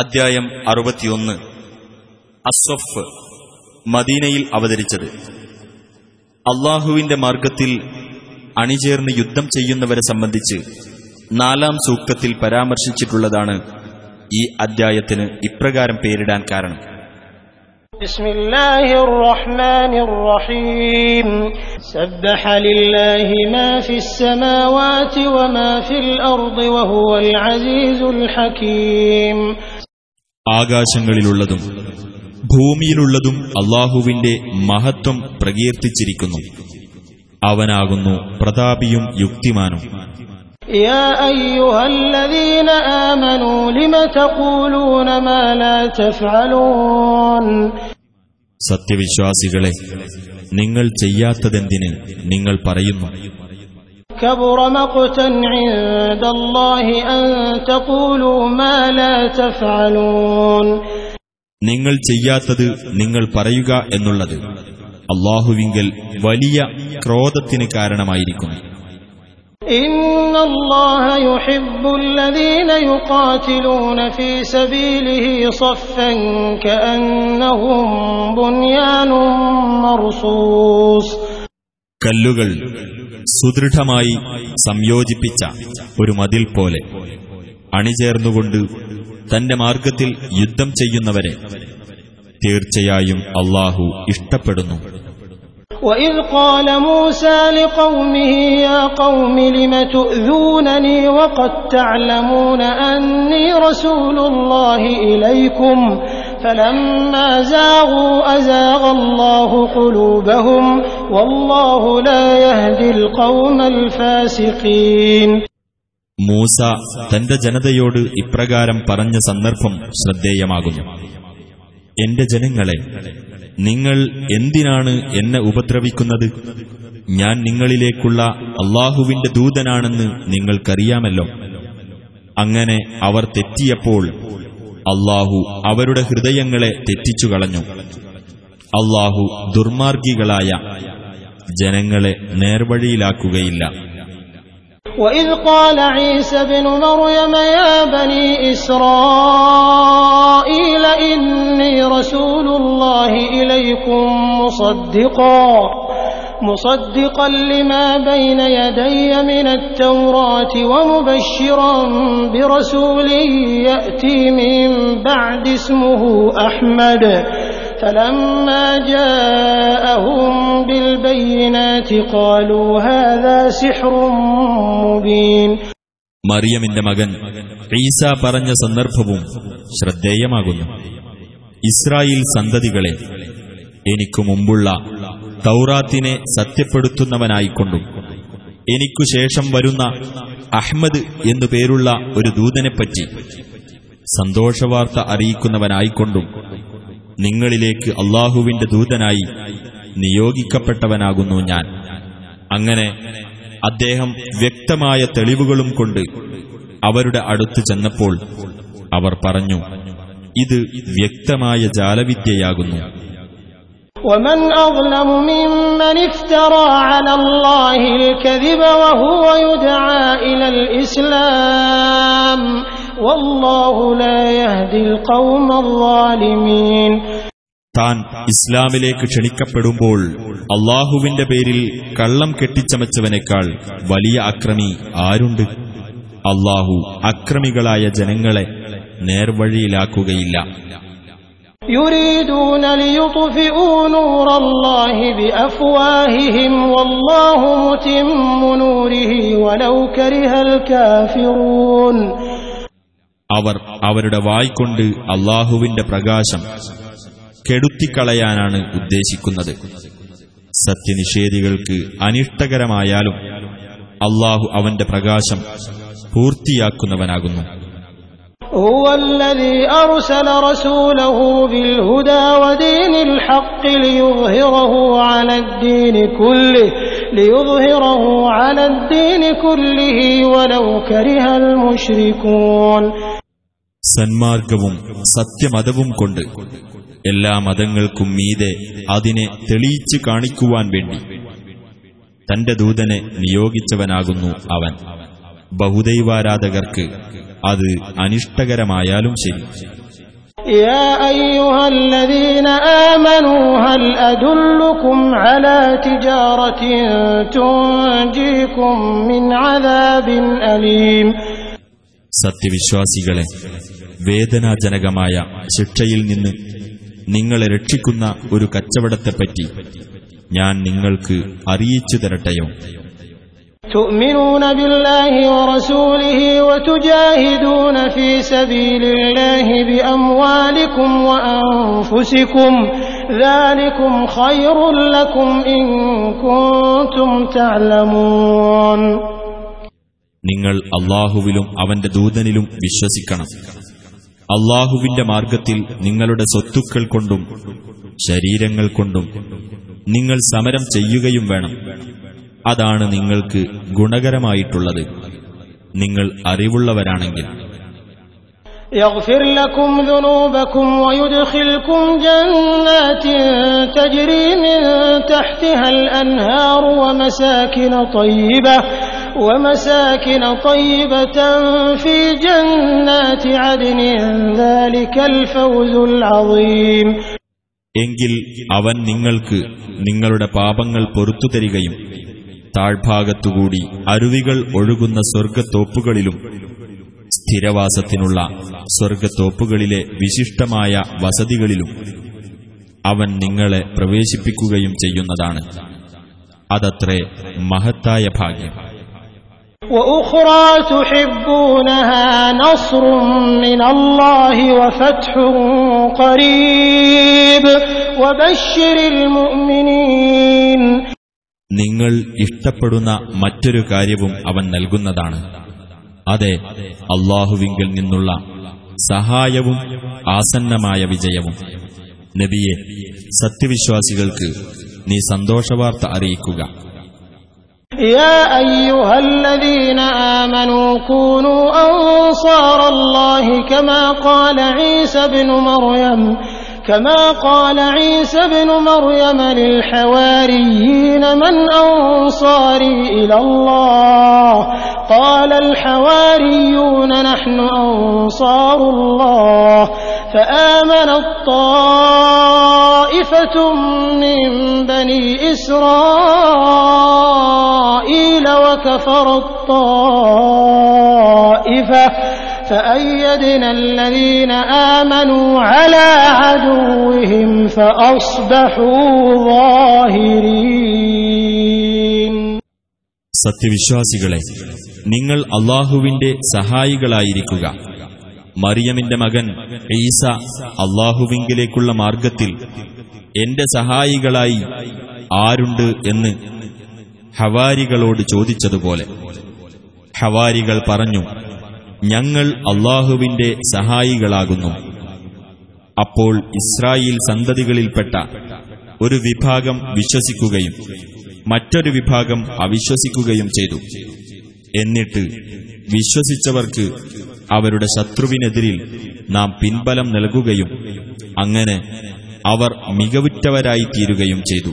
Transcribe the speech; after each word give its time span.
അദ്ധ്യായം 0.00 0.46
അറുപത്തിയൊന്ന് 0.70 1.34
അസ്വഫ് 2.44 3.04
മദീനയിൽ 3.86 4.42
അവതരിച്ചത് 4.58 5.06
അള്ളാഹുവിന്റെ 6.46 7.16
മാർഗത്തിൽ 7.16 7.70
അണിചേർന്ന് 8.56 9.12
യുദ്ധം 9.18 9.46
ചെയ്യുന്നവരെ 9.56 10.02
സംബന്ധിച്ച് 10.10 10.58
നാലാം 11.40 11.76
സൂക്തത്തിൽ 11.86 12.34
പരാമർശിച്ചിട്ടുള്ളതാണ് 12.42 13.56
ഈ 14.32 14.42
അദ്ധ്യായത്തിന് 14.66 15.26
ഇപ്രകാരം 15.50 15.98
പേരിടാൻ 16.04 16.42
കാരണം 16.52 16.82
بسم 17.92 18.26
الله 18.28 18.86
الرحمن 19.02 19.92
الرحيم 20.06 21.28
سبح 21.88 22.40
لله 22.66 23.28
ما 23.48 23.70
في 23.80 23.96
السماوات 23.98 25.16
وما 25.28 25.80
في 25.80 25.96
الأرض 26.00 26.58
وهو 26.68 27.10
العزيز 27.18 28.00
الحكيم 28.14 29.38
ആകാശങ്ങളിലുള്ളതും 30.49 31.57
ഭൂമിയിലുള്ളതും 32.43 33.41
അള്ളാഹുവിന്റെ 33.41 34.39
മഹത്വം 34.53 35.19
പ്രകീർത്തിച്ചിരിക്കുന്നു. 35.41 36.37
അവനാകുന്നു 37.43 38.37
പ്രതാപിയും 38.41 39.19
യുക്തിമാനും. 39.19 39.79
സത്യവിശ്വാസികളെ 48.61 49.71
നിങ്ങൾ 50.53 50.87
ചെയ്യാത്തതെന്തിന് 50.87 51.95
നിങ്ങൾ 52.25 52.59
പറയുന്നു? 52.67 53.07
كبر 54.20 54.70
مقتا 54.70 55.28
عند 55.46 56.24
الله 56.26 56.86
أن 57.08 57.24
تقولوا 57.64 58.48
ما 58.50 58.76
لا 58.90 59.14
تفعلون 59.30 60.68
നിങ്ങൾ 61.62 61.94
ചെയ്യാത്തത് 62.08 62.66
നിങ്ങൾ 63.00 63.22
പറയുക 63.36 63.70
എന്നുള്ളത് 63.96 64.36
അള്ളാഹുവിങ്കൽ 65.14 65.86
വലിയ 66.26 66.58
ക്രോധത്തിന് 67.06 67.66
കാരണമായിരിക്കുന്നു 67.76 68.58
إن 69.62 70.34
الله 70.48 71.04
يحب 71.26 71.84
الذين 71.94 72.70
يقاتلون 72.84 74.10
في 74.10 74.44
سبيله 74.46 75.26
صفا 75.52 76.10
كأنهم 76.56 77.84
بنيان 78.34 79.10
مرصوص 79.86 81.06
കല്ലുകൾ 82.00 82.48
സുദൃഢമായി 83.36 84.14
സംയോജിപ്പിച്ച 84.66 85.42
ഒരു 86.00 86.12
മതിൽ 86.20 86.44
പോലെ 86.56 86.80
അണിചേർന്നുകൊണ്ട് 87.78 88.60
തന്റെ 89.32 89.54
മാർഗത്തിൽ 89.56 90.10
യുദ്ധം 90.40 90.68
ചെയ്യുന്നവരെ 90.80 91.32
തീർച്ചയായും 92.42 93.20
അള്ളാഹു 93.40 93.84
ഇഷ്ടപ്പെടുന്നു 94.12 94.78
وإذ 95.82 96.14
قال 96.32 96.66
موسى 96.82 97.38
لقومه 97.52 98.32
يا 98.60 98.80
قوم 98.96 99.36
لم 99.56 99.74
تؤذونني 99.88 100.98
وقد 101.10 101.52
تعلمون 101.70 102.60
أني 102.86 103.46
رسول 103.60 104.16
الله 104.22 104.82
إليكم 105.04 105.78
فلما 106.42 107.28
زاغوا 107.44 108.14
أزاغ 108.36 108.82
الله 108.90 109.50
قلوبهم 109.68 110.64
والله 111.10 111.82
لا 112.02 112.24
يهدي 112.44 112.88
القوم 112.92 113.58
الفاسقين 113.72 115.30
മൂസ 116.18 116.58
തന്റെ 117.10 117.36
ജനതയോട് 117.44 117.98
ഇപ്രകാരം 118.20 118.78
പറഞ്ഞ 118.88 119.16
സന്ദർഭം 119.26 119.72
ശ്രദ്ധേയമാകുന്നു 120.00 120.82
എന്റെ 121.96 122.24
ജനങ്ങളെ 122.32 122.76
നിങ്ങൾ 123.66 123.96
എന്തിനാണ് 124.36 124.92
എന്നെ 125.20 125.40
ഉപദ്രവിക്കുന്നത് 125.50 126.26
ഞാൻ 127.20 127.34
നിങ്ങളിലേക്കുള്ള 127.46 128.20
അള്ളാഹുവിന്റെ 128.62 129.30
ദൂതനാണെന്ന് 129.38 130.06
നിങ്ങൾക്കറിയാമല്ലോ 130.34 131.26
അങ്ങനെ 132.42 132.78
അവർ 133.08 133.24
തെറ്റിയപ്പോൾ 133.36 134.02
അള്ളാഹു 134.90 135.38
അവരുടെ 135.70 136.02
ഹൃദയങ്ങളെ 136.10 136.70
തെറ്റിച്ചു 136.88 137.26
കളഞ്ഞു 137.32 137.62
അള്ളാഹു 138.72 139.22
ദുർമാർഗികളായ 139.56 140.50
ജനങ്ങളെ 141.62 142.14
നേർവഴിയിലാക്കുകയില്ല 142.44 143.62
وإذ 144.98 145.28
قال 145.46 145.78
عيسى 145.96 146.40
ابن 146.40 146.66
مريم 146.84 147.34
يا 147.56 147.74
بني 147.86 148.26
إسرائيل 149.46 150.84
إني 151.06 151.84
رسول 151.86 152.46
الله 152.50 153.12
إليكم 153.38 154.02
مصدقا 154.40 155.46
مصدقا 156.42 157.28
لما 157.28 157.86
بين 158.06 158.40
يدي 158.40 159.10
من 159.22 159.46
التوراة 159.48 160.54
ومبشرا 160.64 161.74
برسول 162.28 163.08
يأتي 163.62 164.30
من 164.32 164.68
بعد 165.02 165.48
اسمه 165.50 166.02
أحمد 166.38 167.04
فلما 167.82 168.66
جاءهم 168.86 170.32
بالبينات 170.66 171.90
قالوا 172.12 172.70
هذا 172.82 173.38
سحر 173.52 173.94
مبين 174.84 175.50
മറിയമിന്റെ 176.24 176.82
മകൻ 176.82 177.10
ഈസ 177.80 178.00
പറഞ്ഞ 178.22 178.50
സന്ദർഭവും 178.62 179.20
ശ്രദ്ധേയമാകുന്നു 179.78 180.64
ഇസ്രായേൽ 181.62 182.22
സന്തതികളെ 182.34 182.92
എനിക്കു 183.86 184.20
മുമ്പുള്ള 184.28 184.66
തൗറാത്തിനെ 185.45 186.17
സത്യപ്പെടുത്തുന്നവനായിക്കൊണ്ടും. 186.37 187.81
എനിക്കു 188.69 189.03
ശേഷം 189.03 189.51
വരുന്ന 189.51 189.83
അഹ്മദ് 190.53 191.29
എന്നു 191.29 191.45
പേരുള്ള 191.45 191.91
ഒരു 191.91 192.29
ദൂതനെപ്പറ്റി 192.29 193.05
സന്തോഷവാർത്ത 194.05 194.99
അറിയിക്കുന്നവനായിക്കൊണ്ടും 194.99 196.23
നിങ്ങളിലേക്ക് 197.19 197.89
അള്ളാഹുവിന്റെ 197.89 198.65
ദൂതനായി 198.65 199.23
നിയോഗിക്കപ്പെട്ടവനാകുന്നു 199.97 201.35
ഞാൻ. 201.35 201.65
അങ്ങനെ 202.51 202.99
അദ്ദേഹം 203.71 204.11
വ്യക്തമായ 204.39 205.07
തെളിവുകളും 205.17 205.71
കൊണ്ട് 205.71 205.99
അവരുടെ 206.83 207.17
അടുത്ത് 207.17 207.61
ചെന്നപ്പോൾ 207.61 208.19
അവർ 208.93 209.17
പറഞ്ഞു 209.25 209.57
ഇത് 210.37 210.59
വ്യക്തമായ 211.01 211.57
ജാലവിദ്യയാകുന്നു. 211.57 213.00
ومن 214.04 214.38
أظلم 214.58 215.08
ممن 215.24 215.96
افترى 216.00 216.64
على 216.82 217.12
الله 217.14 217.80
الكذب 217.96 218.60
وهو 218.82 219.24
يدعى 219.44 220.06
إلى 220.24 220.46
الإسلام 220.48 222.40
والله 222.98 223.76
لا 223.96 224.20
يهدي 224.34 224.80
القوم 224.86 225.48
الظالمين 225.54 226.92
താൻ 227.74 227.96
ഇസ്ലാമിലേക്ക് 228.32 229.04
ക്ഷണിക്കപ്പെടുമ്പോൾ 229.06 229.98
അള്ളാഹുവിന്റെ 230.56 231.24
പേരിൽ 231.32 231.58
കള്ളം 231.98 232.30
കെട്ടിച്ചമച്ചവനേക്കാൾ 232.38 233.46
വലിയ 233.90 234.16
അക്രമി 234.30 234.70
ആരുണ്ട് 235.06 235.44
അള്ളാഹു 236.24 236.76
അക്രമികളായ 237.10 237.84
ജനങ്ങളെ 237.98 238.44
നേർവഴിയിലാക്കുകയില്ല 239.10 240.36
يريدون 241.62 242.64
ليطفئوا 242.76 243.88
نور 243.90 244.28
الله 244.36 244.96
بأفواههم 245.18 246.52
والله 246.70 247.40
متم 247.64 248.08
نوره 248.56 249.12
ولو 249.36 249.74
كره 249.96 250.32
الكافرون 250.42 251.96
അവർ 253.30 253.56
അവരുടെ 253.82 254.18
വായ്കൊണ്ട് 254.26 254.82
അള്ളാഹുവിന്റെ 255.14 255.82
പ്രകാശം 255.90 256.40
കെടുത്തിക്കളയാനാണ് 257.44 258.58
ഉദ്ദേശിക്കുന്നത് 258.78 259.52
സത്യനിഷേധികൾക്ക് 260.66 261.76
അനിഷ്ടകരമായാലും 262.06 263.16
അള്ളാഹു 264.00 264.46
അവന്റെ 264.58 264.84
പ്രകാശം 264.92 265.40
പൂർത്തിയാക്കുന്നവനാകുന്നു 266.12 267.42
هو 268.54 268.84
الذي 268.94 269.56
أرسل 269.74 270.26
رسوله 270.42 271.18
بالهدى 271.46 272.24
ودين 272.42 272.94
الحق 273.08 273.62
ليظهره 273.66 274.72
على 275.02 275.34
الدين 275.38 275.96
كله 276.12 276.68
ليظهره 277.12 278.02
على 278.30 278.66
الدين 278.66 279.22
كله 279.36 279.98
ولو 280.26 280.64
كره 280.88 281.26
المشركون 281.36 282.84
സന്മാർഗവും 283.84 284.74
സത്യമതവും 285.10 285.88
കൊണ്ട് 285.98 286.22
എല്ലാ 287.10 287.32
മതങ്ങൾക്കും 287.46 288.08
മീതെ 288.16 288.48
അതിനെ 288.94 289.26
തെളിയിച്ചു 289.48 289.98
കാണിക്കുവാൻ 290.06 290.66
വേണ്ടി 290.74 290.98
തന്റെ 292.28 292.54
ദൂതനെ 292.62 292.98
നിയോഗിച്ചവനാകുന്നു 293.24 294.30
അവൻ 294.56 294.72
ബഹുദൈവാരാധകർക്ക് 295.60 296.84
അത് 297.44 297.68
അനിഷ്ടകരമായാലും 298.04 299.14
ശരി 299.24 299.42
يا 300.62 300.86
أيها 301.10 301.64
الذين 301.70 302.46
آمنوا 302.86 303.44
هل 303.60 303.82
أدلكم 304.06 304.98
على 305.16 305.58
تجارة 305.80 306.62
تنجيكم 307.36 308.74
من 309.08 309.22
عذاب 309.36 310.08
أليم 310.46 311.08
സത്യവിശ്വാസികളെ 312.12 313.24
വേദനാജനകമായ 314.00 315.14
ശിക്ഷയിൽ 315.56 316.00
നിന്ന് 316.06 316.32
നിങ്ങളെ 317.08 317.46
രക്ഷിക്കുന്ന 317.46 318.04
ഒരു 318.32 318.46
കച്ചവടത്തെപ്പറ്റി 318.54 319.44
ഞാൻ 320.32 320.54
നിങ്ങൾക്ക് 320.62 321.16
അറിയിച്ചു 321.48 321.96
തരട്ടെയോ 321.98 322.46
تؤمنون 323.70 324.44
بالله 324.54 325.14
ورسوله 325.34 326.20
وتجاهدون 326.48 327.76
في 327.88 328.08
سبيل 328.24 328.82
الله 328.84 329.46
بأموالكم 329.68 330.90
وأنفسكم 331.10 332.52
ذلكم 333.24 333.92
خير 334.18 334.56
لكم 334.96 335.28
إن 335.48 335.64
كنتم 336.24 337.10
تعلمون 337.38 338.80
നിങ്ങൾ 340.24 340.56
അള്ളാഹുവിലും 340.78 341.46
അവന്റെ 341.62 341.88
ദൂതനിലും 341.96 342.44
വിശ്വസിക്കണം 342.64 343.28
അള്ളാഹുവിന്റെ 344.28 345.04
മാർഗത്തിൽ 345.10 345.58
നിങ്ങളുടെ 345.86 346.24
സ്വത്തുക്കൾ 346.32 346.84
കൊണ്ടും 346.94 347.20
ശരീരങ്ങൾ 348.06 348.66
കൊണ്ടും 348.78 349.04
നിങ്ങൾ 349.96 350.18
സമരം 350.32 350.64
ചെയ്യുകയും 350.74 351.26
വേണം 351.32 351.52
അതാണ് 352.50 352.84
നിങ്ങൾക്ക് 352.92 353.42
ഗുണകരമായിട്ടുള്ളത് 353.78 354.84
നിങ്ങൾ 355.82 356.06
അറിവുള്ളവരാണെങ്കിൽ 356.26 357.26
يغفر 358.74 359.22
لكم 359.34 359.70
ذنوبكم 359.82 360.66
ويدخلكم 360.80 361.80
جنات 362.06 363.04
تجري 363.76 364.26
من 364.36 364.60
تحتها 365.06 365.68
الأنهار 365.70 366.62
ومساكن 366.80 367.72
طيبة 367.92 368.56
ومساكن 369.18 370.22
طيبة 370.42 371.18
في 371.76 371.96
جنات 372.18 373.24
عدن 373.44 373.80
ذلك 374.36 374.96
الفوز 375.10 375.74
العظيم 375.90 376.88
എങ്കിൽ 377.74 378.12
അവൻ 378.52 378.76
നിങ്ങൾക്ക് 378.82 379.38
നിങ്ങളുടെ 379.88 380.26
പാപങ്ങൾ 380.36 380.82
പൊറത്തു 380.94 381.26
തരികയും 381.32 381.74
താഴ്ഭാഗത്തുകൂടി 382.57 383.83
അരുവികൾ 383.89 384.51
ഒഴുകുന്ന 384.55 384.99
സ്വർഗത്തോപ്പുകളിലും 384.99 386.13
സ്ഥിരവാസത്തിനുള്ള 387.13 388.27
സ്വർഗത്തോപ്പുകളിലെ 388.65 389.83
വിശിഷ്ടമായ 389.93 390.81
വസതികളിലും 391.03 392.01
അവൻ 392.85 393.07
നിങ്ങളെ 393.07 393.63
പ്രവേശിപ്പിക്കുകയും 393.77 394.71
ചെയ്യുന്നതാണ്. 394.71 395.41
അതത്രേ 396.51 396.99
മഹത്തായ 397.39 398.07
ഭാഗ്യം. 398.19 398.71
നിങ്ങൾ 411.50 411.92
ഇഷ്ടപ്പെടുന്ന 412.24 412.92
മറ്റൊരു 413.22 413.60
കാര്യവും 413.68 414.12
അവൻ 414.30 414.44
നൽകുന്നതാണ് 414.54 415.18
അതെ 416.06 416.32
അള്ളാഹുവിങ്കിൽ 416.94 417.68
നിന്നുള്ള 417.70 418.10
സഹായവും 418.86 419.56
ആസന്നമായ 420.16 420.84
വിജയവും 420.92 421.34
നബിയെ 422.14 422.54
സത്യവിശ്വാസികൾക്ക് 423.22 424.28
നീ 424.88 424.98
സന്തോഷവാർത്ത 425.12 425.84
അറിയിക്കുക 425.96 426.40
يا 427.92 428.16
أيها 428.42 428.94
الذين 429.00 429.80
آمنوا 430.16 430.68
كونوا 430.86 431.42
أنصار 431.66 432.58
الله 432.68 433.26
كما 433.44 433.82
قال 434.00 434.36
عيسى 434.58 435.02
بن 435.08 435.28
مريم 435.42 436.02
كما 436.71 437.11
قال 437.11 437.59
عيسى 437.59 438.19
بن 438.31 438.47
مريم 438.47 439.21
للحواريين 439.21 441.01
من 441.17 441.53
أنصاري 441.53 442.89
إلى 442.89 443.15
الله. 443.15 444.47
قال 444.89 445.33
الحواريون 445.33 447.03
نحن 447.03 447.39
أنصار 447.57 448.57
الله. 448.57 449.69
فآمنت 450.13 451.05
طائفة 451.27 452.33
من 453.93 454.29
بني 454.65 455.31
إسرائيل 455.31 455.61
وكفرت 458.29 459.25
طائفة 459.47 461.20
فأيدنا 462.50 463.48
الذين 463.52 464.32
آمنوا 464.74 465.28
على 465.42 465.88
عدوهم 466.20 467.30
فأصبحوا 467.48 468.84
ظاهرين 470.96 472.14
സത്യവിശ്വാസികളെ 473.14 474.18
നിങ്ങൾ 474.92 475.18
അള്ളാഹുവിന്റെ 475.38 476.10
സഹായികളായിരിക്കുക 476.32 477.44
മറിയമിന്റെ 478.44 478.96
മകൻ 479.04 479.26
ഈസ 479.80 480.02
അള്ളാഹുവിങ്കിലേക്കുള്ള 480.64 481.70
മാർഗത്തിൽ 481.82 482.30
എന്റെ 483.20 483.44
സഹായികളായി 483.56 484.40
ആരുണ്ട് 485.24 485.68
എന്ന് 485.90 486.12
ഹവാരികളോട് 487.20 488.02
ചോദിച്ചതുപോലെ 488.12 488.84
ഹവാരികൾ 489.94 490.58
പറഞ്ഞു 490.70 491.02
ഞങ്ങൾ 491.83 492.27
അള്ളാഹുവിന്റെ 492.27 493.33
സഹായികളാകുന്നു. 493.33 494.47
അപ്പോൾ 495.79 496.17
ഇസ്രായേൽ 496.17 496.97
സന്തതികളിൽപ്പെട്ട 497.11 497.95
ഒരു 498.81 498.95
വിഭാഗം 498.95 499.57
വിശ്വസിക്കുകയും 499.57 500.53
മറ്റൊരു 501.27 501.69
വിഭാഗം 501.69 502.43
അവിശ്വസിക്കുകയും 502.43 503.27
ചെയ്തു. 503.27 503.55
എന്നിട്ട് 504.57 504.99
വിശ്വസിച്ചവർക്ക് 505.73 506.71
അവരുടെ 507.33 507.65
ശത്രുവിനെതിരിൽ 507.65 508.79
നാം 509.09 509.33
പിൻബലം 509.41 509.91
നൽകുകയും 509.91 510.49
അങ്ങനെ 511.19 511.55
അവർ 512.25 512.75
മികവുറ്റവരായിത്തീരുകയും 512.75 514.17
ചെയ്തു. 514.17 514.51